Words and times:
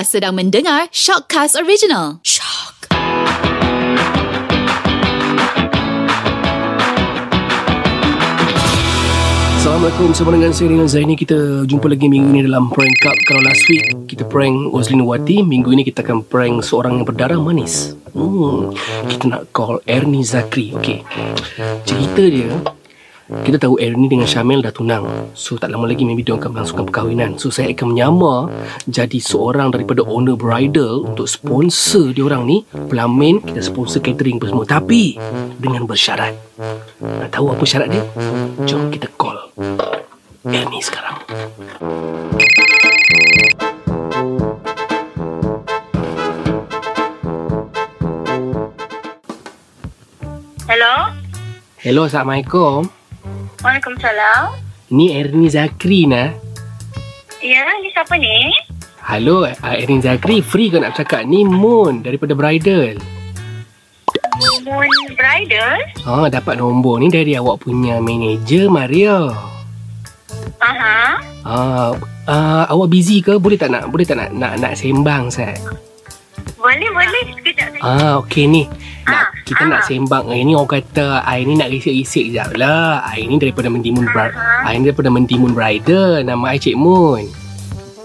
Anda 0.00 0.08
sedang 0.08 0.32
mendengar 0.32 0.88
Shockcast 0.96 1.60
Original. 1.60 2.24
Shock. 2.24 2.88
Assalamualaikum 9.60 10.08
Bersama 10.08 10.32
dengan 10.40 10.56
saya 10.56 10.72
dengan 10.72 10.88
Zaini. 10.88 11.20
Kita 11.20 11.68
jumpa 11.68 11.92
lagi 11.92 12.08
minggu 12.08 12.32
ni 12.32 12.40
dalam 12.48 12.72
prank 12.72 12.96
cup 13.04 13.12
Kalau 13.28 13.44
last 13.44 13.60
week 13.68 14.08
kita 14.08 14.24
prank 14.24 14.72
Roslyn 14.72 15.04
Wati. 15.04 15.44
Minggu 15.44 15.68
ini 15.68 15.84
kita 15.84 16.00
akan 16.00 16.24
prank 16.24 16.64
seorang 16.64 16.96
yang 16.96 17.04
berdarah 17.04 17.36
manis. 17.36 17.92
Hmm, 18.16 18.72
Kita 19.04 19.28
nak 19.28 19.52
call 19.52 19.84
Ernie 19.84 20.24
Zakri. 20.24 20.72
Okay 20.80 21.04
Cerita 21.84 22.24
dia 22.24 22.48
kita 23.30 23.62
tahu 23.62 23.78
Ernie 23.78 24.10
dengan 24.10 24.26
Syamil 24.26 24.58
dah 24.58 24.74
tunang. 24.74 25.06
So 25.38 25.54
tak 25.54 25.70
lama 25.70 25.86
lagi 25.86 26.02
Maybe 26.02 26.26
dia 26.26 26.34
akan 26.34 26.50
melangsungkan 26.50 26.90
perkahwinan. 26.90 27.38
So 27.38 27.54
saya 27.54 27.70
akan 27.70 27.94
menyamar 27.94 28.50
Jadi 28.90 29.22
seorang 29.22 29.70
daripada 29.70 30.02
owner 30.02 30.34
bridal 30.34 31.06
Untuk 31.06 31.30
sponsor 31.30 32.10
dia 32.10 32.26
orang 32.26 32.42
ni. 32.42 32.66
Pelamin 32.66 33.38
Kita 33.38 33.62
sponsor 33.62 34.02
catering 34.02 34.42
apa 34.42 34.50
semua. 34.50 34.66
Tapi 34.66 35.14
Dengan 35.62 35.86
bersyarat. 35.86 36.34
Nak 36.98 37.30
tahu 37.30 37.54
apa 37.54 37.62
syarat 37.62 37.88
dia? 37.94 38.02
Jom 38.66 38.90
kita 38.90 39.06
call 39.14 39.38
Ernie 40.50 40.82
sekarang. 40.82 41.20
Hello? 50.66 50.94
Hello 51.82 52.02
Assalamualaikum 52.06 52.99
Waalaikumsalam. 53.60 54.56
Ni 54.88 55.12
Ernie 55.12 55.52
Zakri 55.52 56.08
nah 56.08 56.32
Ya, 57.44 57.62
ni 57.84 57.92
siapa 57.92 58.16
ni? 58.16 58.50
Halo 59.04 59.44
uh, 59.44 59.52
Ernie 59.76 60.00
Zakri 60.00 60.40
Free 60.40 60.72
ke 60.72 60.80
nak 60.80 60.98
cakap 60.98 61.28
Ni 61.28 61.44
Moon 61.46 62.00
Daripada 62.00 62.32
bridal 62.32 62.96
Moon 64.64 64.88
Bridal? 65.12 65.76
Ah, 66.08 66.26
dapat 66.32 66.56
nombor 66.56 67.04
ni 67.04 67.12
dari 67.12 67.36
awak 67.36 67.68
punya 67.68 68.00
manager 68.00 68.72
Maria. 68.72 69.28
Aha. 70.60 71.20
Ah, 71.44 71.92
ah, 72.24 72.64
awak 72.72 72.88
busy 72.88 73.20
ke? 73.20 73.36
Boleh 73.36 73.60
tak 73.60 73.68
nak 73.68 73.92
boleh 73.92 74.08
tak 74.08 74.16
nak 74.16 74.32
nak, 74.32 74.56
nak 74.56 74.72
sembang 74.76 75.28
saya? 75.28 75.56
Boleh, 76.60 76.90
boleh. 76.92 77.24
Sekejap 77.32 77.68
saja. 77.72 77.80
Ah, 77.80 78.12
okey 78.20 78.44
ni. 78.44 78.62
Nak, 79.08 79.16
Ah, 79.16 79.26
kita 79.42 79.62
nak 79.64 79.80
ah. 79.80 79.86
sembang. 79.88 80.28
Eh, 80.28 80.44
ni 80.44 80.52
orang 80.52 80.76
kata 80.76 81.24
ai 81.24 81.42
ni 81.42 81.56
nak 81.56 81.72
risik-risik 81.72 82.30
jap 82.30 82.52
lah. 82.54 83.00
Ai 83.00 83.24
ni 83.24 83.40
daripada 83.40 83.72
Mentimun 83.72 84.04
Bridal. 84.06 84.36
Aha. 84.36 84.68
Ai 84.68 84.76
ni 84.76 84.84
daripada 84.84 85.08
Mentimun 85.08 85.50
Bridal. 85.50 86.20
Nama 86.20 86.44
ai 86.46 86.60
Cik 86.60 86.76
Moon. 86.76 87.24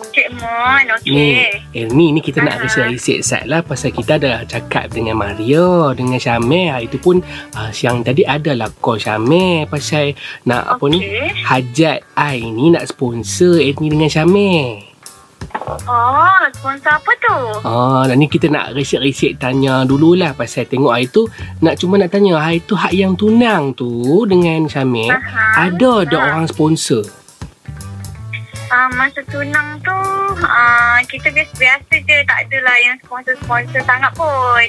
Cik 0.09 0.31
Moon, 0.31 0.81
Ni, 1.03 1.35
okey. 1.35 1.75
eh, 1.75 1.85
ni 1.91 2.15
ni 2.15 2.23
kita 2.23 2.39
nak 2.39 2.55
Aha. 2.55 2.63
risik-risik 2.63 3.19
sat 3.19 3.43
lah 3.43 3.59
pasal 3.59 3.91
kita 3.91 4.15
ada 4.15 4.47
cakap 4.47 4.87
dengan 4.87 5.19
Maria, 5.19 5.91
dengan 5.91 6.15
Syamil. 6.15 6.71
Hari 6.71 6.87
tu 6.87 6.97
pun 6.97 7.19
uh, 7.51 7.69
siang 7.69 7.99
tadi 7.99 8.23
adalah 8.23 8.71
call 8.79 8.95
Syamil 8.95 9.67
pasal 9.67 10.15
nak 10.47 10.79
apa 10.79 10.85
ni? 10.87 11.03
Hajat 11.43 12.07
ai 12.15 12.39
ni 12.39 12.71
nak 12.71 12.87
sponsor 12.87 13.59
Ernie 13.59 13.91
dengan 13.91 14.07
Syamil. 14.07 14.94
Oh, 15.85 16.25
sponsor 16.51 16.93
apa 16.93 17.11
tu? 17.15 17.37
Ah, 17.61 18.03
dan 18.03 18.17
ni 18.17 18.25
kita 18.25 18.47
nak 18.47 18.73
resik-resik 18.73 19.37
tanya 19.37 19.81
dululah 19.81 20.31
pasal 20.31 20.63
tengok 20.63 20.89
hari 20.89 21.07
tu 21.07 21.25
nak 21.59 21.75
cuma 21.75 21.95
nak 21.95 22.09
tanya 22.09 22.37
hari 22.37 22.59
tu 22.59 22.73
hak 22.73 22.91
yang 22.91 23.13
tunang 23.13 23.71
tu 23.71 23.89
dengan 24.25 24.65
Syamil 24.65 25.09
Aha. 25.09 25.69
ada 25.69 26.01
ada 26.01 26.15
Ah. 26.15 26.25
orang 26.27 26.45
sponsor. 26.45 27.05
Uh, 28.65 28.89
masa 28.91 29.21
tunang 29.25 29.77
tu, 29.79 29.93
uh, 30.35 30.97
kita 31.05 31.29
biasa-biasa 31.29 31.95
je. 31.95 32.17
Tak 32.25 32.37
adalah 32.43 32.75
yang 32.77 32.97
sponsor-sponsor 32.99 33.79
sangat 33.79 34.11
pun. 34.11 34.67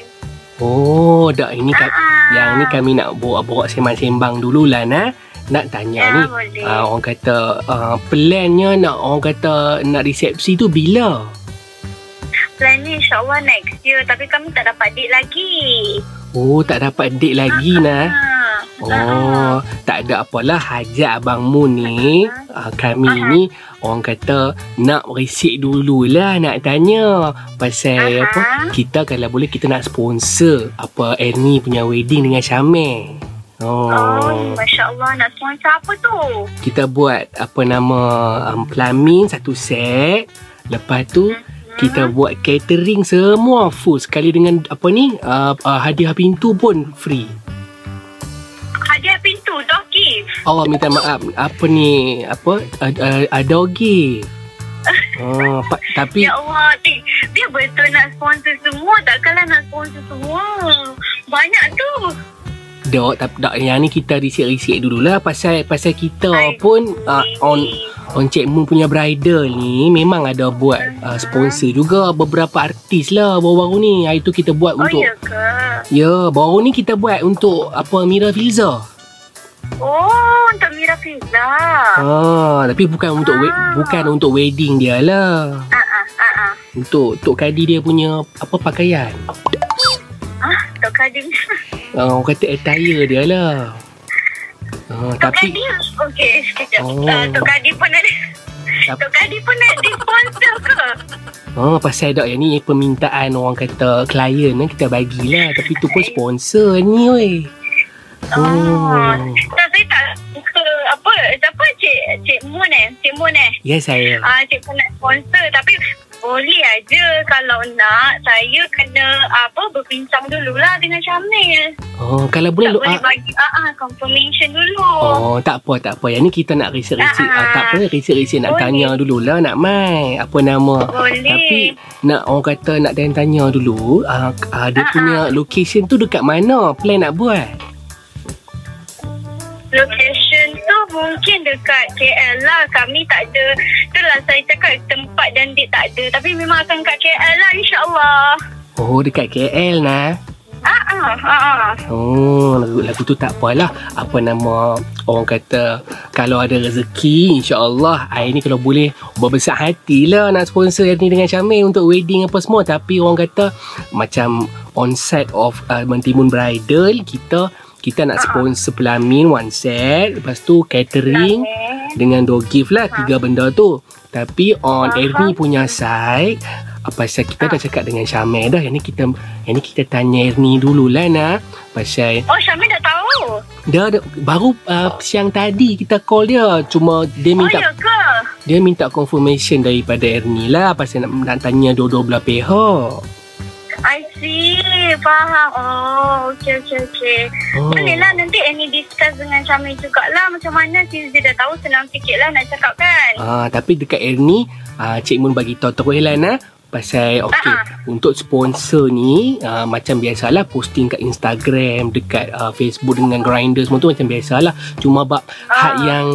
Oh, 0.56 1.28
dak 1.30 1.52
ini 1.52 1.68
kan 1.70 1.88
Ah. 1.88 2.28
yang 2.30 2.48
ni 2.56 2.64
kami 2.67 2.92
nak 2.92 3.17
bawa-bawa 3.17 3.64
sembang-sembang 3.67 4.39
dululah 4.39 4.84
nah. 4.84 5.12
Nak 5.46 5.70
tanya 5.70 6.01
Ya, 6.01 6.11
ni 6.12 6.23
boleh. 6.27 6.64
uh, 6.67 6.83
orang 6.90 7.05
kata 7.05 7.36
uh, 7.64 7.95
plannya 8.08 8.74
nak 8.74 8.96
orang 8.96 9.23
kata 9.24 9.55
nak 9.83 10.02
resepsi 10.02 10.58
tu 10.58 10.67
bila? 10.67 11.23
Plan 12.57 12.80
ni 12.80 12.96
insyaAllah 12.96 13.39
next 13.42 13.79
year. 13.80 14.01
Tapi 14.02 14.27
kami 14.27 14.48
tak 14.51 14.67
dapat 14.67 14.90
date 14.92 15.12
lagi. 15.12 15.52
Oh, 16.33 16.61
tak 16.61 16.83
dapat 16.83 17.14
date 17.14 17.36
lagi 17.36 17.79
nah. 17.79 18.08
Ha. 18.08 18.23
Oh, 18.77 19.57
tak 19.84 20.05
ada 20.05 20.20
apalah 20.20 20.61
hajat 20.61 21.20
Abang 21.20 21.40
Mun 21.42 21.78
ni. 21.78 22.28
Uh, 22.51 22.70
kami 22.74 23.08
Aha. 23.08 23.28
ni 23.30 23.48
orang 23.80 24.02
kata 24.02 24.52
nak 24.77 25.08
resik 25.08 25.61
dululah 25.61 26.36
nak 26.36 26.61
tanya 26.61 27.33
pasal 27.57 28.20
Aha. 28.20 28.24
apa 28.24 28.40
kita 28.73 29.05
kalau 29.05 29.28
boleh 29.28 29.48
kita 29.48 29.64
nak 29.64 29.84
sponsor 29.84 30.73
apa 30.77 31.17
Ernie 31.17 31.61
punya 31.61 31.84
wedding 31.84 32.28
dengan 32.28 32.40
Syamil. 32.40 33.17
Oh. 33.64 33.89
Oh, 33.89 34.52
Masya 34.52 34.92
Allah. 34.92 35.11
Nak 35.17 35.30
sponsor 35.36 35.72
apa 35.72 35.92
tu? 35.96 36.18
Kita 36.61 36.84
buat 36.84 37.33
apa 37.33 37.61
nama 37.64 38.00
um, 38.52 38.68
pelamin 38.68 39.28
satu 39.28 39.56
set. 39.56 40.28
Lepas 40.68 41.08
tu 41.08 41.33
kita 41.77 42.08
buat 42.08 42.40
catering 42.40 43.05
semua 43.05 43.68
full 43.68 44.00
sekali 44.00 44.33
dengan 44.33 44.64
apa 44.72 44.86
ni 44.89 45.12
uh, 45.20 45.52
uh, 45.52 45.80
hadiah 45.80 46.16
pintu 46.16 46.56
pun 46.56 46.92
free. 46.96 47.28
Hadiah 48.86 49.20
pintu, 49.20 49.52
gift. 49.92 50.24
Allah 50.48 50.64
minta 50.68 50.89
maaf 50.89 51.20
apa 51.36 51.64
ni 51.68 52.24
apa 52.24 52.64
uh, 52.80 52.92
uh, 52.92 53.24
uh, 53.28 53.45
doggy. 53.45 54.24
Oh, 55.16 55.64
pa, 55.66 55.80
tapi 55.98 56.28
Ya 56.28 56.36
Allah, 56.36 56.77
eh, 56.86 57.02
dia 57.34 57.48
betul 57.50 57.90
nak 57.90 58.12
sponsor 58.14 58.55
semua. 58.62 58.95
Takkanlah 59.02 59.42
nak 59.48 59.66
sponsor 59.66 59.98
semua. 60.06 60.45
Banyak 61.27 61.66
tu. 61.74 61.92
Dok 62.86 63.17
tak 63.17 63.30
dok 63.36 63.55
yang 63.55 63.79
ni 63.79 63.89
kita 63.89 64.17
risik-risik 64.17 64.79
dululah 64.79 65.19
pasal 65.19 65.63
pasal 65.63 65.92
kita 65.92 66.30
pun 66.57 66.86
uh, 67.05 67.24
on 67.41 67.67
on 68.13 68.27
Cik 68.27 68.47
Moon 68.47 68.64
punya 68.64 68.86
bridal 68.86 69.45
ni 69.45 69.89
memang 69.89 70.24
ada 70.24 70.48
buat 70.48 70.79
uh, 71.01 71.17
sponsor 71.17 71.70
juga 71.70 72.11
beberapa 72.11 72.64
artis 72.64 73.11
lah 73.11 73.36
baru-baru 73.36 73.77
ni. 73.77 73.95
Hari 74.05 74.20
tu 74.20 74.30
kita 74.30 74.51
buat 74.51 74.73
Oh, 74.73 74.83
untuk 74.83 75.02
ya 75.02 75.13
ke? 75.19 75.46
Ya, 75.91 76.14
baru 76.30 76.58
ni 76.61 76.70
kita 76.70 76.95
buat 76.95 77.20
untuk 77.20 77.69
apa 77.70 78.02
Mira 78.02 78.30
Filza. 78.30 78.80
Oh, 79.77 80.42
untuk 80.48 80.70
Mira 80.73 80.95
Fizla. 80.96 81.51
Ah, 81.98 82.61
tapi 82.64 82.86
bukan 82.86 83.20
untuk 83.20 83.36
we- 83.36 83.51
Ah. 83.51 83.75
bukan 83.75 84.05
untuk 84.08 84.30
wedding 84.33 84.79
dia 84.79 85.02
lah. 85.02 85.61
Ah, 85.69 85.77
ah, 85.77 86.05
ah, 86.17 86.35
ah. 86.41 86.52
Untuk 86.73 87.19
Tok 87.19 87.36
Kadi 87.36 87.63
dia 87.67 87.80
punya 87.80 88.23
apa 88.23 88.57
pakaian. 88.57 89.11
Ah, 91.96 92.12
orang 92.12 92.29
kata 92.29 92.45
attire 92.52 93.08
dia 93.08 93.24
lah. 93.24 93.73
Ah, 94.92 95.17
Tok 95.17 95.33
tapi 95.33 95.48
Kadim. 95.48 95.73
Okey, 95.96 96.33
sekejap. 96.45 96.80
Oh. 96.84 97.08
Ah, 97.08 97.24
Tok 97.33 97.40
Kadim 97.40 97.73
pun 97.80 97.89
ada. 97.89 98.12
Tok 99.01 99.11
Kadim 99.17 99.40
pun 99.40 99.57
ada 99.57 99.90
sponsor 99.96 100.55
ke? 100.61 100.74
ah, 101.57 101.77
pasal 101.80 102.12
dak 102.12 102.29
yang 102.29 102.45
ni 102.45 102.61
permintaan 102.61 103.33
orang 103.33 103.57
kata 103.57 104.05
klien 104.12 104.61
lah 104.61 104.68
kita 104.68 104.92
bagilah 104.92 105.57
tapi 105.57 105.73
tu 105.80 105.89
pun 105.89 106.05
sponsor 106.05 106.77
ni 106.84 107.08
weh. 107.08 107.36
Oh. 108.36 108.45
Oh. 108.45 109.17
Tak, 109.57 109.67
saya 109.73 109.84
tak 109.89 110.05
apa, 110.92 111.14
siapa 111.40 111.64
Cik, 111.80 112.01
Cik 112.28 112.40
Moon 112.51 112.70
eh? 112.70 112.92
Cik 113.01 113.14
Moon 113.17 113.33
eh? 113.33 113.51
Ya 113.64 113.80
saya. 113.80 114.20
Ah, 114.20 114.45
Cik 114.45 114.68
Moon 114.68 114.77
nak 114.77 114.90
sponsor 115.01 115.45
tapi 115.48 115.73
boleh 116.18 116.62
aja 116.66 117.04
kalau 117.24 117.60
nak 117.74 118.18
saya 118.20 118.62
kena 118.70 119.06
apa 119.28 119.62
berbincang 119.70 120.24
dululah 120.27 120.74
dengan 120.78 120.98
Syamil. 120.98 121.77
Oh, 121.96 122.28
kalau 122.28 122.50
boleh 122.50 122.68
Tak 122.68 122.74
lu 122.74 122.80
boleh 122.80 122.98
ah, 122.98 123.02
bagi 123.02 123.32
ah, 123.36 123.52
ah 123.56 123.70
confirmation 123.74 124.52
dulu. 124.52 124.84
Oh, 125.00 125.38
tak 125.40 125.62
apa, 125.62 125.72
tak 125.78 125.92
apa. 125.96 126.06
Yang 126.08 126.22
ni 126.22 126.30
kita 126.34 126.52
nak 126.52 126.70
research-research. 126.70 127.24
Ah, 127.27 127.36
Ah, 127.36 127.48
tak 127.52 127.62
apa, 127.66 127.77
research-research 127.88 128.43
nak 128.43 128.52
boleh. 128.52 128.62
tanya 128.62 128.88
dululah 128.94 129.37
nak 129.40 129.56
mai. 129.56 130.16
Apa 130.16 130.38
nama? 130.40 130.76
Boleh. 130.86 131.22
Tapi 131.22 131.60
nak 132.02 132.22
orang 132.26 132.44
kata 132.46 132.72
nak 132.80 132.92
tanya-tanya 132.92 133.44
dulu, 133.48 134.04
ah, 134.04 134.30
ah, 134.52 134.69
dia 134.69 134.82
Ah, 134.82 134.90
punya 134.92 135.19
location 135.30 135.84
tu 135.84 135.96
dekat 135.96 136.20
mana? 136.20 136.72
Plan 136.74 137.00
nak 137.00 137.16
buat? 137.16 137.48
Location 139.69 140.15
mungkin 140.96 141.44
dekat 141.44 141.87
KL 142.00 142.40
lah. 142.40 142.64
Kami 142.72 143.04
tak 143.04 143.28
ada. 143.28 143.46
Itulah 143.93 144.19
saya 144.25 144.40
cakap 144.48 144.81
tempat 144.88 145.28
dan 145.37 145.52
date 145.52 145.69
tak 145.69 145.93
ada. 145.93 146.04
Tapi 146.16 146.32
memang 146.32 146.64
akan 146.64 146.81
kat 146.81 146.96
KL 146.96 147.37
lah 147.37 147.50
insyaAllah. 147.52 148.25
Oh, 148.81 149.00
dekat 149.04 149.28
KL 149.28 149.84
nah. 149.84 150.16
Ah, 150.66 150.82
ah, 150.90 151.14
ah, 151.22 151.43
ah. 151.70 151.72
Oh, 151.93 152.58
lagu, 152.58 152.82
lagu 152.82 153.02
tu 153.06 153.14
tak 153.14 153.37
apalah. 153.38 153.70
Apa 153.94 154.19
nama 154.19 154.75
orang 155.06 155.26
kata 155.28 155.78
kalau 156.10 156.43
ada 156.43 156.58
rezeki 156.58 157.38
insya-Allah 157.38 158.10
hari 158.10 158.34
ni 158.34 158.43
kalau 158.43 158.58
boleh 158.58 158.90
berbesar 159.22 159.54
hatilah 159.54 160.34
nak 160.34 160.50
sponsor 160.50 160.90
yang 160.90 160.98
ni 160.98 161.12
dengan 161.12 161.31
Syamil 161.31 161.70
untuk 161.70 161.87
wedding 161.87 162.26
apa 162.26 162.43
semua 162.43 162.66
tapi 162.66 162.98
orang 162.98 163.22
kata 163.22 163.54
macam 163.94 164.50
on 164.75 164.98
side 164.98 165.31
of 165.31 165.54
uh, 165.70 165.87
Mentimun 165.87 166.26
Bridal 166.26 167.06
kita 167.06 167.48
kita 167.86 168.02
nak 168.02 168.18
sponsor 168.18 168.74
pelamin 168.74 169.30
one 169.30 169.48
set 169.48 170.18
lepas 170.18 170.42
tu 170.42 170.66
catering 170.66 171.40
Lain. 171.40 171.94
dengan 171.94 172.26
dua 172.26 172.42
gift 172.42 172.74
lah 172.74 172.90
tiga 172.90 173.16
benda 173.16 173.46
tu 173.48 173.78
tapi 174.10 174.58
on 174.58 174.90
Ernie 174.92 175.32
punya 175.32 175.64
side 175.64 176.42
Ah, 176.82 176.94
Pasal 176.94 177.26
kita 177.26 177.50
dah 177.50 177.58
cakap 177.58 177.82
dengan 177.82 178.06
Syamel 178.06 178.46
dah. 178.46 178.62
Yang 178.62 178.74
ni 178.78 178.80
kita 178.80 179.10
yang 179.42 179.54
ni 179.58 179.60
kita 179.60 179.82
tanya 179.90 180.22
Ernie 180.22 180.54
dululah 180.54 181.10
nak. 181.10 181.42
Pasal 181.74 182.22
Oh, 182.22 182.38
Syamil 182.38 182.70
dah 182.70 182.78
tahu. 182.78 183.42
dia, 183.66 183.90
dia 183.90 183.98
baru 184.22 184.54
uh, 184.70 184.94
siang 185.02 185.34
tadi 185.34 185.74
kita 185.74 185.98
call 185.98 186.30
dia. 186.30 186.62
Cuma 186.70 187.02
dia 187.10 187.34
Oh, 187.34 187.42
minta 187.42 187.58
ya 187.58 187.74
ke? 187.74 187.98
dia 188.46 188.62
minta 188.62 188.86
confirmation 188.86 189.66
daripada 189.66 190.06
Ernie 190.06 190.46
lah 190.46 190.78
pasal 190.78 191.02
nak, 191.02 191.10
nak 191.26 191.38
tanya 191.42 191.74
dua-dua 191.74 192.06
belah 192.06 192.22
pihak. 192.22 193.02
I 193.82 194.06
see. 194.14 194.62
Faham. 194.98 195.48
Oh, 195.52 196.16
okey, 196.31 196.58
okey, 196.58 196.78
okey. 196.82 197.20
Oh. 197.54 197.69
Boleh 197.69 197.96
lah 197.96 198.12
nanti 198.12 198.38
Annie 198.40 198.69
discuss 198.69 199.14
dengan 199.14 199.40
Syamil 199.43 199.76
jugalah. 199.76 200.26
Macam 200.28 200.52
mana 200.52 200.81
since 200.87 201.10
dia 201.10 201.22
dah 201.22 201.37
tahu 201.37 201.52
senang 201.58 201.84
sikit 201.88 202.16
lah 202.16 202.28
nak 202.31 202.44
cakap 202.46 202.72
kan. 202.75 203.12
Ah, 203.16 203.46
tapi 203.46 203.75
dekat 203.75 203.98
Ernie, 203.98 204.44
ah, 204.76 204.96
Cik 204.96 205.19
Mun 205.19 205.32
bagi 205.32 205.54
tahu 205.54 205.72
terus 205.72 205.98
lah 205.98 206.14
nak. 206.14 206.38
Pasal 206.66 207.22
okey 207.22 207.46
Ah. 207.46 207.62
untuk 207.87 208.10
sponsor 208.12 208.90
ni 208.90 209.38
uh, 209.38 209.62
macam 209.64 209.96
biasalah 209.96 210.43
posting 210.44 210.90
kat 210.90 210.98
Instagram 210.98 211.88
dekat 211.88 212.34
uh, 212.34 212.50
Facebook 212.50 212.98
dengan 212.98 213.22
Grindr 213.22 213.62
semua 213.62 213.78
tu 213.78 213.87
macam 213.87 214.04
biasalah 214.04 214.50
cuma 214.76 215.06
bab 215.06 215.22
hak 215.46 215.72
Ah. 215.72 215.78
yang 215.81 216.06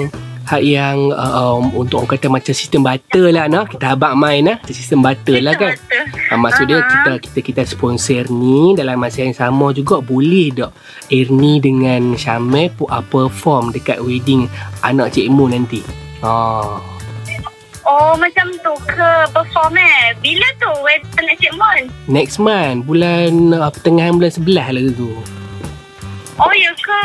hak 0.52 0.64
yang 0.68 1.16
uh, 1.16 1.56
um, 1.56 1.72
untuk 1.80 2.04
orang 2.04 2.20
kata 2.20 2.28
macam 2.28 2.52
sistem 2.52 2.84
butter 2.84 3.32
lah 3.32 3.48
nak 3.48 3.72
kita 3.72 3.96
abang 3.96 4.20
main 4.20 4.44
lah 4.44 4.60
sistem 4.68 5.00
butter 5.00 5.40
lah 5.40 5.56
kan 5.56 5.72
Betul. 5.80 6.04
uh, 6.28 6.40
maksud 6.44 6.64
dia 6.68 6.78
Aha. 6.84 6.92
kita 6.92 7.12
kita 7.24 7.40
kita 7.40 7.62
sponsor 7.64 8.28
ni 8.28 8.76
dalam 8.76 9.00
masa 9.00 9.24
yang 9.24 9.32
sama 9.32 9.72
juga 9.72 10.04
boleh 10.04 10.52
tak 10.52 10.76
Ernie 11.08 11.64
dengan 11.64 12.20
Syamel 12.20 12.68
pu- 12.76 12.92
uh, 12.92 13.00
perform 13.00 13.72
dekat 13.72 14.04
wedding 14.04 14.52
anak 14.84 15.16
Cik 15.16 15.32
Mun 15.32 15.56
nanti 15.56 15.80
ah 16.20 16.84
Oh, 17.82 18.14
macam 18.16 18.48
tu 18.62 18.72
ke 18.88 19.10
perform 19.36 19.74
eh? 19.76 20.16
Bila 20.22 20.48
tu 20.62 20.70
wedding 20.86 21.26
nak 21.28 21.38
Cik 21.42 21.54
Mon? 21.58 21.82
Next 22.08 22.38
month 22.38 22.88
Bulan 22.88 23.52
uh, 23.52 23.68
Pertengahan 23.74 24.16
bulan 24.16 24.32
11 24.32 24.48
lah 24.80 24.84
tu 24.96 25.12
Oh, 26.40 26.54
ya 26.56 26.72
ke? 26.72 27.04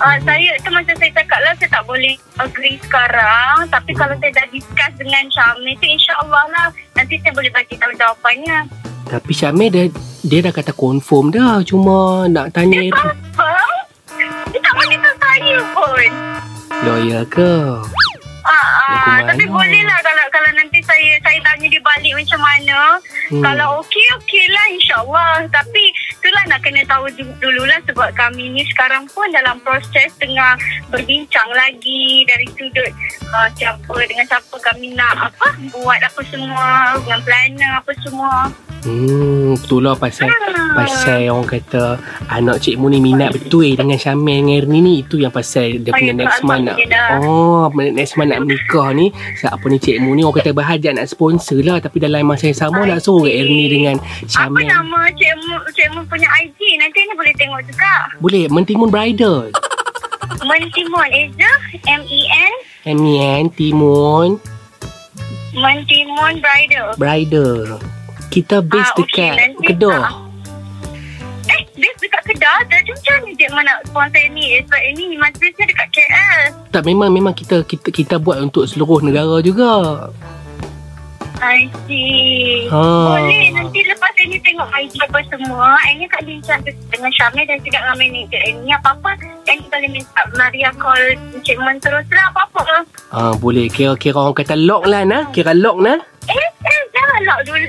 Uh, 0.00 0.16
saya, 0.24 0.50
tu 0.64 0.72
macam 0.72 0.94
saya 0.96 1.12
cakap 1.12 1.38
lah, 1.44 1.52
saya 1.60 1.70
tak 1.70 1.84
boleh 1.84 2.16
agree 2.40 2.80
sekarang. 2.80 3.68
Tapi 3.68 3.92
kalau 3.92 4.16
saya 4.18 4.32
dah 4.32 4.46
discuss 4.48 4.92
dengan 4.96 5.24
Syamil 5.28 5.76
tu, 5.78 5.86
insyaAllah 5.86 6.44
lah. 6.48 6.68
Nanti 6.96 7.20
saya 7.20 7.32
boleh 7.36 7.52
bagi 7.52 7.76
tahu 7.76 7.92
jawapannya. 7.94 8.58
Tapi 9.04 9.32
Syamil 9.36 9.68
dia, 9.68 9.84
dia 10.24 10.40
dah 10.40 10.48
kata 10.48 10.72
confirm 10.72 11.28
dah 11.28 11.60
Cuma 11.60 12.24
nak 12.24 12.56
tanya 12.56 12.80
Dia 12.80 12.88
confirm? 12.88 13.70
Dia 14.48 14.58
tak 14.64 14.72
bagi 14.80 14.96
tahu 14.96 15.16
saya 15.20 15.56
pun. 15.76 16.10
Lawyer 16.88 17.24
ke 17.28 17.52
Ah, 18.44 18.68
ah, 18.92 19.16
tapi 19.24 19.48
mana? 19.48 19.56
boleh 19.56 19.82
lah 19.88 19.98
kalau 20.04 20.26
kalau 20.28 20.50
nanti 20.52 20.76
saya 20.84 21.16
saya 21.24 21.40
tanya 21.40 21.64
dia 21.64 21.80
balik 21.80 22.12
macam 22.12 22.40
mana. 22.44 23.00
Hmm. 23.32 23.40
Kalau 23.40 23.80
okey 23.80 24.04
okey 24.20 24.44
lah 24.52 24.66
insyaAllah. 24.68 25.48
Tapi 25.48 25.84
itulah 26.34 26.50
nak 26.50 26.66
kena 26.66 26.82
tahu 26.90 27.06
du- 27.14 27.38
dululah 27.38 27.78
sebab 27.86 28.10
kami 28.18 28.50
ni 28.50 28.66
sekarang 28.66 29.06
pun 29.14 29.30
dalam 29.30 29.54
proses 29.62 30.10
tengah 30.18 30.58
berbincang 30.90 31.46
lagi 31.54 32.26
dari 32.26 32.42
sudut 32.58 32.90
uh, 33.30 33.46
siapa 33.54 33.94
dengan 34.02 34.26
siapa 34.26 34.58
kami 34.58 34.98
nak 34.98 35.30
apa 35.30 35.54
buat 35.70 36.02
apa 36.02 36.20
semua 36.26 36.98
dengan 37.06 37.22
planner 37.22 37.72
apa 37.78 37.92
semua. 38.02 38.50
Hmm 38.84 39.56
Betul 39.56 39.88
lah 39.88 39.96
pasal. 39.96 40.28
Pasal 40.74 41.32
orang 41.32 41.48
kata 41.48 41.96
Anak 42.28 42.60
Cik 42.60 42.76
Mun 42.76 42.92
ni 42.92 43.00
minat 43.00 43.32
betul 43.32 43.72
dengan 43.72 43.96
Syamil 43.96 44.42
dengan 44.44 44.54
Ernie 44.60 44.82
ni 44.82 44.94
Itu 45.00 45.16
yang 45.16 45.30
pasal 45.30 45.80
Dia 45.80 45.94
punya 45.94 46.12
ya, 46.12 46.20
next 46.20 46.40
month 46.44 46.66
nak. 46.68 46.76
Oh 47.24 47.70
Next 47.72 48.18
month 48.18 48.34
nak 48.34 48.42
menikah 48.44 48.90
ni 48.92 49.08
Siapa 49.38 49.62
ni 49.70 49.78
Cik 49.78 50.02
Mun 50.02 50.18
ni 50.18 50.22
Orang 50.26 50.42
kata 50.42 50.50
berhajat 50.52 50.98
nak 50.98 51.06
sponsor 51.06 51.62
lah 51.62 51.78
Tapi 51.78 51.96
dalam 52.02 52.26
masa 52.26 52.50
yang 52.50 52.58
sama 52.58 52.82
Nak 52.84 53.00
suruh 53.00 53.24
see. 53.24 53.38
Ernie 53.38 53.70
dengan 53.70 53.96
Apa 54.02 54.26
Syamil 54.28 54.66
nama 54.66 55.00
Cik 55.14 55.32
Mu, 55.40 55.54
Cik 55.70 55.88
Mu 55.94 56.00
punya 56.04 56.28
IG? 56.42 56.60
Nanti 56.76 56.98
ni 57.06 57.14
boleh 57.14 57.34
tengok 57.38 57.60
juga. 57.70 57.94
Boleh 58.18 58.44
Mentimun 58.50 58.90
Bridal 58.90 59.54
Mentimun 60.44 61.08
Eza 61.08 61.52
M-E-N 61.86 62.52
M-E-N 62.84 63.44
Timun 63.54 64.36
Mentimun 65.54 66.42
Bridal. 66.42 66.88
Bridal 66.98 67.78
Kita 68.26 68.60
base 68.60 68.86
Ah, 68.86 68.96
dekat 68.96 69.34
nanti- 69.34 69.66
Kedah 69.68 70.00
ah. 70.00 70.14
Eh, 71.46 71.60
dia 71.72 71.90
dekat 71.94 72.22
Kedah. 72.24 72.56
Jadi 72.66 72.90
macam 72.90 73.14
ni 73.22 73.32
dia 73.34 73.48
mana 73.50 73.72
sponsor 73.84 74.24
ni? 74.30 74.58
Sebab 74.58 74.80
ini 74.86 75.14
majlisnya 75.14 75.64
dekat 75.64 75.88
KL. 75.90 76.40
Tak 76.70 76.82
memang 76.82 77.10
memang 77.10 77.32
kita 77.32 77.62
kita 77.62 77.88
kita 77.88 78.16
buat 78.16 78.40
untuk 78.40 78.64
seluruh 78.64 79.00
negara 79.00 79.38
juga. 79.40 80.08
I 81.36 81.68
see. 81.84 82.70
Ha. 82.70 82.80
Boleh 82.80 83.52
nanti 83.52 83.84
lepas 83.84 84.14
ini 84.16 84.40
tengok 84.40 84.64
IG 84.72 84.96
apa 85.02 85.20
semua. 85.28 85.76
Ini 85.84 86.08
Kak 86.08 86.24
bincang 86.24 86.62
dengan 86.64 87.10
Syamil 87.12 87.44
dan 87.44 87.58
juga 87.60 87.78
dengan 87.78 87.96
manager 87.98 88.42
ini. 88.42 88.68
Apa-apa 88.72 89.10
yang 89.44 89.58
kita 89.60 89.76
boleh 89.76 89.90
minta 89.92 90.20
Maria 90.32 90.70
call 90.72 91.04
Encik 91.34 91.58
Man 91.58 91.76
terus 91.78 92.06
lah 92.08 92.32
apa-apa. 92.32 92.88
Ah 93.12 93.34
boleh 93.36 93.68
kira-kira 93.68 94.16
orang 94.16 94.32
kata 94.34 94.56
lock 94.56 94.88
lah 94.88 95.04
nah. 95.04 95.28
Kira 95.28 95.52
lock 95.52 95.76
nah. 95.78 96.00
Lock 97.24 97.40
dulu. 97.48 97.68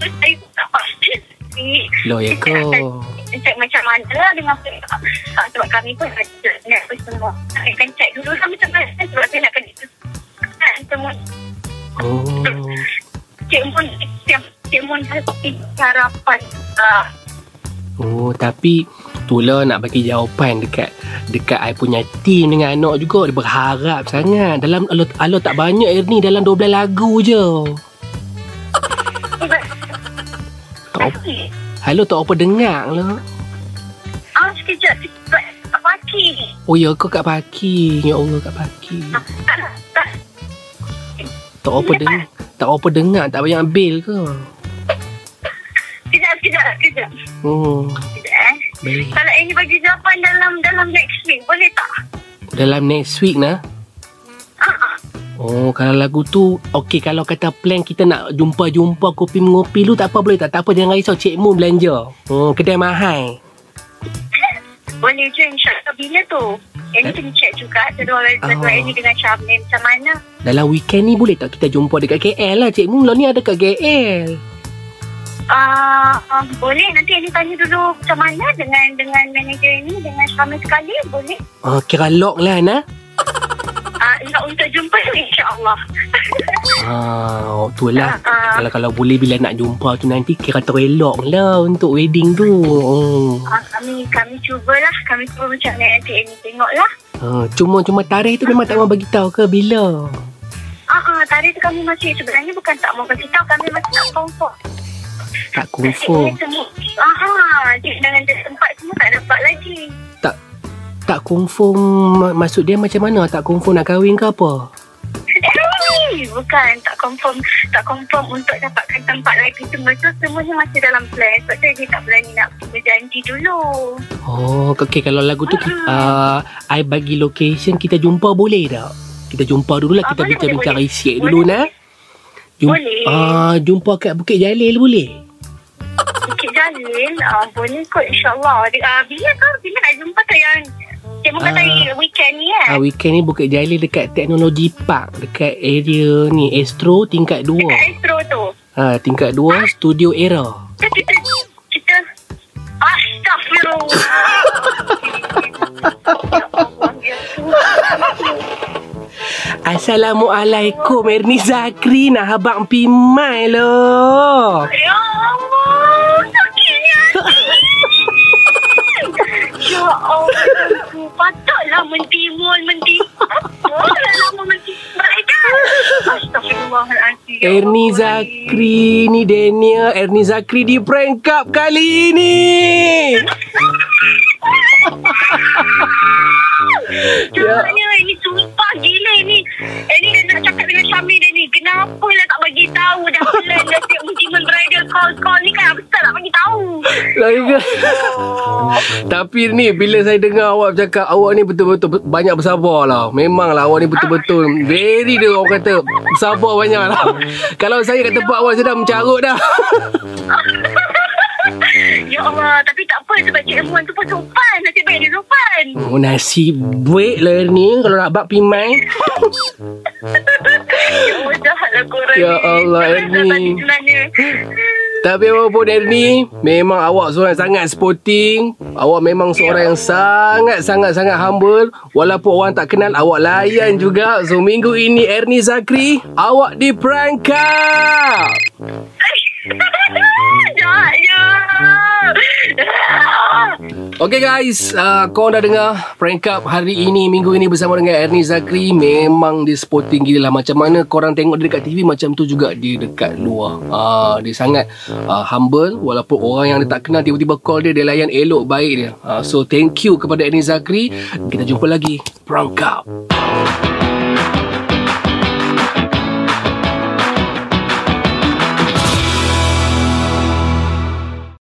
Saya 0.00 0.34
tak 0.56 0.66
pasti. 0.72 1.12
Lo 2.08 2.18
ya 2.18 2.32
ke? 2.40 2.56
Check 3.34 3.56
macam 3.58 3.82
mana 3.82 4.14
lah 4.14 4.30
dengan 4.34 4.56
sebab 5.50 5.66
kami 5.70 5.90
pun 5.98 6.06
ada 6.06 6.50
nak 6.70 6.80
apa 6.86 6.94
semua. 7.02 7.30
Saya 7.50 7.70
akan 7.74 7.88
check 7.98 8.10
dulu 8.14 8.30
lah 8.30 8.46
macam 8.46 8.68
mana 8.70 9.02
sebab 9.04 9.26
saya 9.26 9.40
nak 9.42 9.52
kena 9.52 9.70
kan 10.54 10.74
semua. 10.86 11.12
Oh. 12.02 12.22
Cik 13.46 13.62
Mun, 13.70 13.86
Cik, 14.26 14.40
Cik 14.70 14.82
Mun 14.86 15.00
pasti 15.04 15.50
harapan. 15.78 16.40
Uh, 16.74 17.04
Oh 17.94 18.34
tapi 18.34 18.82
itulah 19.22 19.62
nak 19.62 19.86
bagi 19.86 20.02
jawapan 20.02 20.58
dekat 20.58 20.90
dekat 21.30 21.62
I 21.62 21.70
punya 21.78 22.02
team 22.26 22.50
dengan 22.50 22.74
anak 22.74 23.06
juga 23.06 23.30
dia 23.30 23.38
berharap 23.38 24.02
sangat 24.10 24.58
dalam 24.58 24.90
alo, 24.90 25.06
alo 25.22 25.38
tak 25.38 25.54
banyak 25.54 25.86
Ernie 26.02 26.18
dalam 26.18 26.42
12 26.42 26.74
lagu 26.74 27.22
je. 27.22 27.62
Apa, 31.10 31.32
halo 31.84 32.02
tak 32.08 32.18
apa 32.24 32.32
dengar 32.32 32.80
lah. 32.88 33.20
ah, 34.38 34.50
sekejap. 34.56 34.96
Tak 35.68 35.80
pagi. 35.82 36.38
Oh 36.64 36.78
ya 36.78 36.94
kau 36.94 37.10
kat 37.10 37.26
parking. 37.26 38.00
Ya 38.00 38.14
Allah 38.16 38.38
kat 38.40 38.54
parking. 38.54 39.04
Tak, 39.10 39.24
tak. 39.92 40.08
Apa 41.64 41.92
dengar. 41.98 42.24
Tak 42.54 42.68
apa 42.70 42.86
dengar 42.88 43.24
tak 43.28 43.40
banyak 43.42 43.62
bil 43.74 43.94
ke? 43.98 44.18
Sekejap, 46.06 46.34
sekejap, 46.38 46.64
sekejap. 46.78 47.10
Hmm. 47.42 47.90
Sekejap 47.90 48.38
eh. 48.38 48.56
Baik. 48.84 49.08
Kalau 49.10 49.32
ini 49.42 49.52
bagi 49.56 49.76
jawapan 49.82 50.16
dalam 50.22 50.52
dalam 50.62 50.86
next 50.94 51.20
week, 51.26 51.40
boleh 51.48 51.68
tak? 51.74 51.92
Dalam 52.54 52.82
next 52.86 53.18
week 53.18 53.34
nah. 53.34 53.58
Ah, 55.44 55.52
ah. 55.52 55.68
Oh, 55.68 55.70
kalau 55.76 55.92
lagu 55.92 56.24
tu 56.24 56.56
Okey, 56.72 57.04
kalau 57.04 57.22
kata 57.22 57.52
plan 57.52 57.84
kita 57.84 58.08
nak 58.08 58.32
jumpa-jumpa 58.32 59.12
kopi 59.12 59.44
mengopi 59.44 59.84
lu 59.84 59.92
tak 59.92 60.08
apa 60.08 60.24
boleh 60.24 60.40
tak? 60.40 60.56
Tak 60.56 60.64
apa 60.64 60.72
jangan 60.72 60.96
risau 60.96 61.12
Cik 61.12 61.36
Mu 61.36 61.52
belanja. 61.52 62.08
Hmm, 62.32 62.56
kedai 62.56 62.80
mahal. 62.80 63.36
Boleh 65.04 65.28
je 65.36 65.44
insyaAllah 65.44 65.94
bila 66.00 66.20
tu. 66.32 66.44
Ini 66.94 67.10
kena 67.10 67.30
check 67.34 67.52
juga 67.58 67.82
jadual-jadual 67.98 68.72
Oh. 68.72 68.80
ini 68.86 68.92
dengan 68.94 69.12
Syamil 69.18 69.60
macam 69.66 69.82
mana. 69.82 70.12
Dalam 70.46 70.64
weekend 70.70 71.04
ni 71.10 71.18
boleh 71.18 71.36
tak 71.36 71.58
kita 71.58 71.68
jumpa 71.68 72.00
dekat 72.00 72.22
KL 72.22 72.56
lah 72.64 72.70
Cik 72.72 72.88
Mu 72.88 73.04
lah 73.04 73.12
ni 73.12 73.28
ada 73.28 73.42
kat 73.44 73.58
KL. 73.60 74.38
Ah, 75.44 76.16
uh, 76.32 76.40
boleh 76.56 76.88
nanti 76.96 77.20
ini 77.20 77.28
tanya 77.28 77.52
dulu 77.52 77.92
macam 78.00 78.16
mana 78.16 78.48
dengan 78.56 78.96
dengan 78.96 79.24
manager 79.36 79.72
ini 79.84 80.00
dengan 80.00 80.24
Syamil 80.32 80.56
sekali 80.56 80.94
boleh. 81.12 81.36
Oh, 81.68 81.84
kira 81.84 82.08
lock 82.08 82.40
lah 82.40 82.64
nah. 82.64 82.80
Ah, 84.32 84.40
uh, 84.40 84.42
untuk 84.48 84.68
jumpa 84.72 84.96
tu 85.04 85.12
insyaAllah. 85.12 85.78
Ah, 86.84 87.68
tu 87.76 87.92
lah. 87.92 88.16
Ah, 88.24 88.30
ah. 88.30 88.52
Kalau 88.56 88.70
kalau 88.72 88.90
boleh 88.94 89.20
bila 89.20 89.36
nak 89.36 89.60
jumpa 89.60 90.00
tu 90.00 90.08
nanti 90.08 90.32
kira 90.38 90.64
terelok 90.64 91.20
lah 91.28 91.60
untuk 91.60 91.96
wedding 91.96 92.32
tu. 92.32 92.52
Ah, 93.44 93.60
kami 93.68 94.08
kami 94.08 94.40
cubalah, 94.40 94.96
kami 95.04 95.28
cuba 95.32 95.52
macam 95.52 95.72
mana 95.76 95.86
nanti 95.98 96.12
ini 96.24 96.34
tengoklah. 96.40 96.90
Ah, 97.20 97.44
cuma 97.52 97.84
cuma 97.84 98.00
tarikh 98.04 98.40
tu 98.40 98.48
memang 98.48 98.64
tak 98.64 98.76
mau 98.80 98.88
bagi 98.88 99.06
tahu 99.08 99.28
ke 99.28 99.44
bila. 99.44 100.08
Ah, 100.84 101.00
uh, 101.00 101.22
tadi 101.26 101.50
tu 101.52 101.60
kami 101.64 101.80
masih 101.82 102.12
sebenarnya 102.14 102.52
bukan 102.52 102.76
tak 102.76 102.92
mau 102.94 103.04
bagi 103.08 103.24
tahu, 103.32 103.44
kami 103.48 103.66
masih 103.72 103.92
tak 103.92 104.06
confirm. 104.12 104.54
Tak 105.54 105.66
confirm. 105.70 106.34
Aha, 106.98 107.30
cik 107.78 107.96
dengan 108.02 108.22
tempat 108.26 108.70
semua 108.78 108.94
tak 108.98 109.10
dapat 109.18 109.38
lagi. 109.42 109.90
Tak 111.14 111.22
tak 111.22 111.30
confirm 111.30 111.78
ma- 112.18 112.34
maksud 112.34 112.66
dia 112.66 112.74
macam 112.74 113.06
mana? 113.06 113.30
Tak 113.30 113.46
confirm 113.46 113.78
nak 113.78 113.86
kahwin 113.86 114.18
ke 114.18 114.26
apa? 114.26 114.66
Bukan 116.34 116.72
tak 116.82 116.98
confirm 116.98 117.38
tak 117.70 117.86
confirm 117.86 118.26
untuk 118.32 118.58
dapatkan 118.58 118.98
tempat 119.06 119.34
lagi 119.38 119.62
semua 119.70 119.94
tu 119.94 120.10
semuanya 120.18 120.58
masih 120.58 120.82
dalam 120.82 121.06
plan 121.06 121.38
sebab 121.46 121.54
tu 121.54 121.70
dia 121.70 121.86
tak 121.86 122.02
berani 122.02 122.30
nak 122.34 122.50
berjanji 122.66 123.22
dulu 123.22 123.58
Oh, 124.26 124.74
okey 124.74 125.06
kalau 125.06 125.22
lagu 125.22 125.46
tu 125.46 125.54
uh, 125.86 126.42
I 126.68 126.82
bagi 126.82 127.14
location 127.14 127.78
kita 127.78 127.94
jumpa 127.94 128.34
boleh 128.34 128.66
tak? 128.66 128.90
Kita 129.30 129.46
jumpa 129.46 129.78
dulu 129.78 129.94
lah 129.94 130.02
Ah, 130.02 130.10
kita 130.10 130.18
boleh, 130.18 130.30
bincang-bincang 130.34 130.74
boleh, 130.74 130.90
boleh. 130.90 131.30
dulu 131.30 131.40
nah. 131.46 131.64
Jum- 132.56 132.74
Boleh. 132.74 133.02
Ah, 133.06 133.54
jumpa 133.56 133.92
kat 133.96 134.12
Bukit 134.14 134.36
Jalil 134.36 134.74
boleh? 134.76 135.08
Bukit 136.26 136.50
Jalil. 136.50 137.14
Uh, 137.16 137.46
boleh 137.52 137.82
kot 137.86 138.02
insyaAllah. 138.02 138.66
Uh, 138.66 139.02
bila 139.06 139.30
kau? 139.38 139.52
Bila 139.62 139.78
nak 139.78 139.94
jumpa 139.94 140.20
tu 140.24 140.34
yang 140.34 140.58
Cikgu 141.24 141.40
kata 141.40 141.56
Ah. 141.56 141.96
weekend 141.96 142.36
ni 142.36 142.46
kan? 142.46 142.68
Ah, 142.68 142.76
weekend 142.76 143.16
ni 143.16 143.24
Bukit 143.24 143.48
Jalil 143.48 143.80
dekat 143.80 144.12
Teknologi 144.12 144.68
Park. 144.68 145.16
Dekat 145.18 145.56
area 145.56 146.28
ni, 146.28 146.52
Astro 146.52 147.08
tingkat 147.08 147.40
2. 147.42 147.56
Dekat 147.56 147.80
Astro 147.80 148.16
tu. 148.28 148.42
Ha, 148.76 149.00
tingkat 149.00 149.32
2, 149.32 149.64
Studio 149.64 150.12
Era. 150.12 150.44
Kita, 150.76 150.92
kita, 150.92 151.12
kita. 151.72 151.96
Astagfirullah. 152.76 154.04
Assalamualaikum 159.64 161.04
Erni 161.08 161.36
Zakri 161.36 162.12
nak 162.12 162.28
habang 162.28 162.64
pimai 162.64 163.48
lo. 163.48 164.64
Patutlah 171.64 171.84
mentimun, 171.88 172.60
mentimun. 172.68 173.40
Lama 173.64 174.42
mentimun. 174.44 175.12
Astagfirullahaladzim. 176.04 177.40
Ya 177.40 177.50
Erni. 177.60 177.86
Zakri 177.94 179.08
ni 179.08 179.22
Daniel 179.24 179.96
Erni 179.96 180.22
Zakri 180.24 180.64
di 180.68 180.76
prank 180.80 181.24
up 181.28 181.48
kali 181.48 182.12
ini. 182.12 182.36
Jangannya 187.32 187.86
ini 188.04 188.14
sumpah 188.20 188.72
gila 188.78 189.14
ni. 189.24 189.38
Ni 190.04 190.08
dah 190.12 190.22
nak 190.28 190.40
cakap 190.44 190.53
dengan 190.74 190.90
Syamil 190.90 191.18
dia 191.22 191.30
ni. 191.30 191.44
Kenapa 191.54 192.02
lah 192.02 192.26
tak 192.26 192.38
bagi 192.42 192.64
tahu 192.74 193.02
dah 193.06 193.22
plan 193.22 193.62
dah 193.62 193.80
siap 193.86 194.02
mentimun 194.02 194.42
bridal 194.42 194.84
call-call 194.90 195.38
ni 195.46 195.50
kan. 195.54 195.66
Apa 195.70 195.80
tak 195.86 196.10
bagi 196.10 196.30
tahu. 196.34 196.62
Lagi 197.14 197.40
Tapi 199.14 199.40
ni 199.54 199.70
bila 199.70 200.02
saya 200.02 200.18
dengar 200.18 200.58
awak 200.58 200.74
cakap 200.74 201.06
awak 201.06 201.30
ni 201.38 201.42
betul-betul 201.46 201.88
be- 201.94 202.02
banyak 202.02 202.34
bersabar 202.34 202.90
lah. 202.90 203.14
Memanglah 203.14 203.70
awak 203.70 203.86
ni 203.86 203.88
betul-betul 203.88 204.66
very 204.66 205.14
dia 205.14 205.30
orang 205.30 205.62
kata 205.62 205.86
bersabar 205.86 206.52
banyak 206.58 206.82
lah. 206.90 207.04
Kalau 207.62 207.78
saya 207.86 208.02
kat 208.02 208.18
tempat 208.18 208.36
awak 208.42 208.58
saya 208.58 208.74
dah 208.74 208.76
mencarut 208.76 209.20
dah. 209.22 209.38
Ya 212.14 212.20
Allah. 212.22 212.62
Tapi 212.62 212.82
tak 212.86 212.98
apa 213.02 213.14
sebab 213.20 213.42
Cik 213.42 213.56
Emuan 213.58 213.82
tu 213.82 213.92
pun 213.92 214.06
sopan. 214.06 214.56
Nasib 214.62 214.84
baik 214.86 214.98
dia 215.02 215.10
sopan. 215.10 215.64
Oh, 215.90 215.98
nasib 215.98 216.54
baik 216.86 217.16
lah 217.18 217.42
ni 217.44 217.68
kalau 217.82 217.96
nak 217.98 218.10
bak 218.14 218.26
pimai. 218.30 218.70
Ya 220.84 221.16
Allah 221.16 221.68
lah 221.74 221.84
korang 221.88 222.16
Ya 222.16 222.32
ni. 222.32 222.44
Allah, 222.44 222.80
Tak 222.80 222.92
Erni. 222.92 223.08
rasa 223.08 223.24
tadi 223.26 223.50
sebenarnya. 223.50 224.00
Tapi 225.04 225.24
apapun 225.28 225.68
Erni 225.68 226.08
Memang 226.40 226.80
awak 226.80 227.12
seorang 227.12 227.36
sangat 227.36 227.68
sporting 227.68 228.56
Awak 228.72 229.00
memang 229.04 229.36
seorang 229.36 229.72
yang 229.72 229.78
sangat-sangat-sangat 229.78 231.12
humble 231.12 231.68
Walaupun 231.92 232.32
orang 232.32 232.52
tak 232.56 232.72
kenal 232.72 232.88
Awak 232.96 233.20
layan 233.20 233.76
juga 233.76 234.24
So 234.24 234.40
minggu 234.40 234.72
ini 234.72 235.04
Erni 235.04 235.44
Zakri 235.44 236.00
Awak 236.00 236.56
di 236.56 236.72
Okay 243.94 244.20
guys. 244.20 244.74
Uh, 244.74 245.06
Korang 245.14 245.38
dah 245.38 245.42
dengar 245.42 245.70
Prank 245.96 246.26
up 246.26 246.44
hari 246.50 246.74
ini 246.74 247.06
Minggu 247.06 247.32
ini 247.38 247.46
bersama 247.46 247.78
dengan 247.78 247.94
Erni 247.94 248.26
Zakri. 248.26 248.74
Memang 248.74 249.46
dia 249.46 249.54
sporting 249.54 250.02
gila 250.02 250.28
lah. 250.28 250.32
Macam 250.34 250.56
mana 250.58 250.82
korang 250.82 251.14
tengok 251.14 251.38
dia 251.38 251.46
dekat 251.46 251.62
TV 251.62 251.86
Macam 251.86 252.12
tu 252.12 252.26
juga 252.26 252.52
dia 252.52 252.76
dekat 252.76 253.16
luar. 253.16 253.62
Uh, 253.70 254.16
Dia 254.20 254.34
sangat 254.34 254.66
uh, 254.90 255.24
humble. 255.24 255.78
Walaupun 255.78 256.18
orang 256.18 256.46
yang 256.50 256.58
dia 256.66 256.70
tak 256.74 256.90
kenal 256.90 257.06
Tiba-tiba 257.06 257.38
call 257.38 257.64
dia 257.64 257.72
Dia 257.72 257.86
layan 257.86 258.10
elok 258.10 258.44
baik 258.44 258.72
dia. 258.74 258.90
Uh, 259.06 259.22
So 259.22 259.46
thank 259.46 259.78
you 259.86 259.96
kepada 259.96 260.26
Erni 260.26 260.42
Zakri. 260.42 260.90
Kita 261.30 261.46
jumpa 261.46 261.70
lagi. 261.70 262.02
Prank 262.26 262.60
up 262.64 263.83